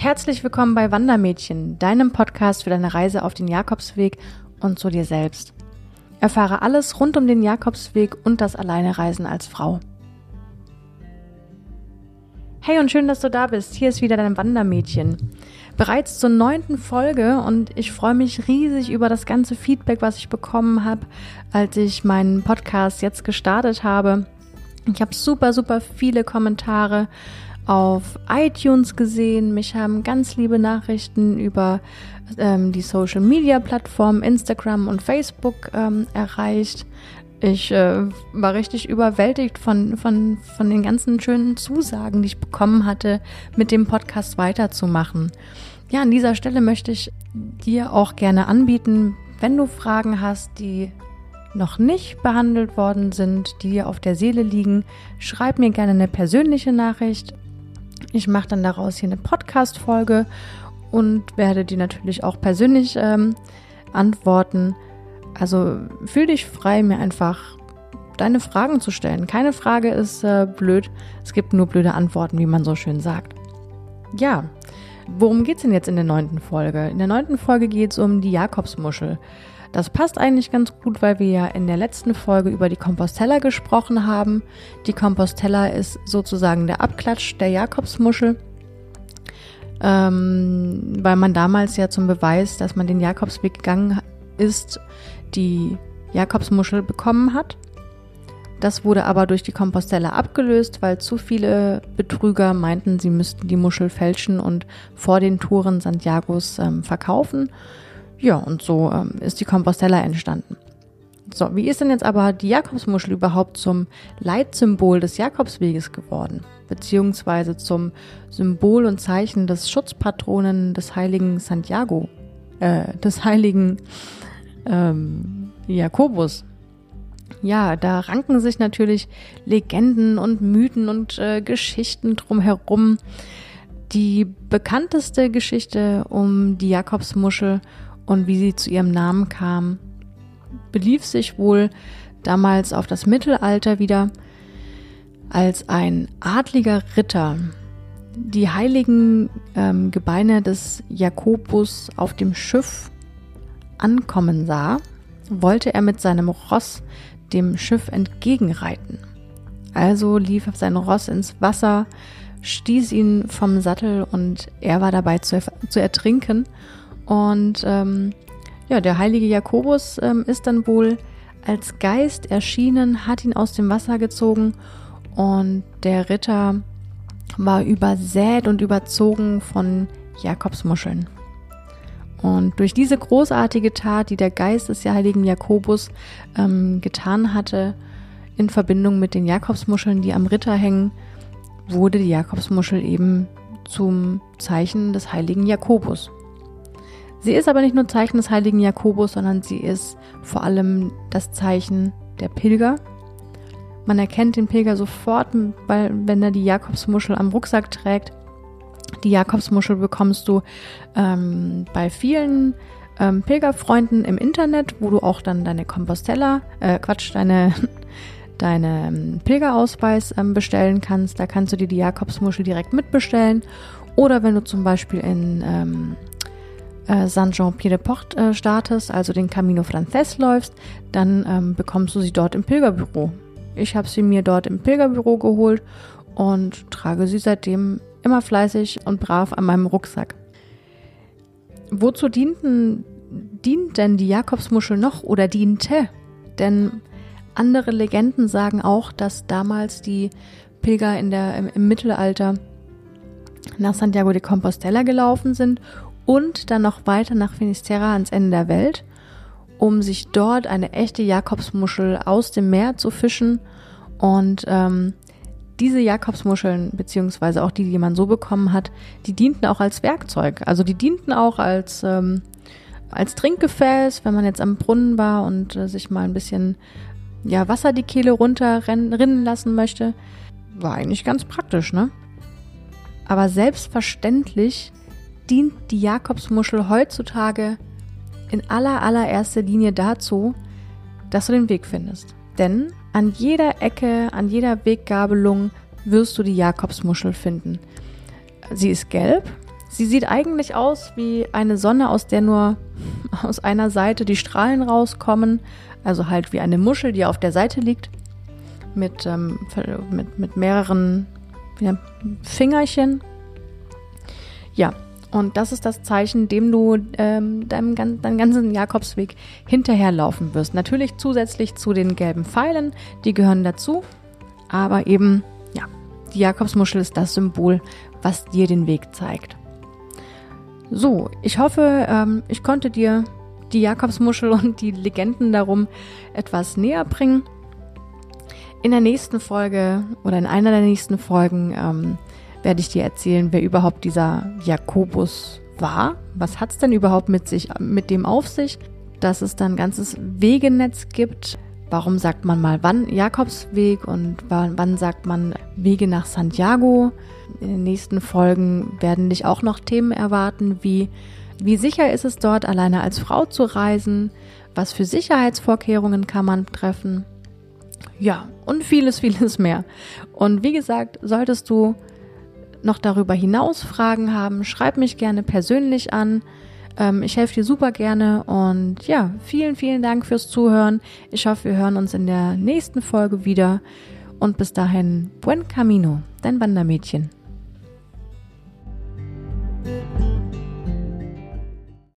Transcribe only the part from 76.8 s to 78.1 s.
In der neunten Folge geht es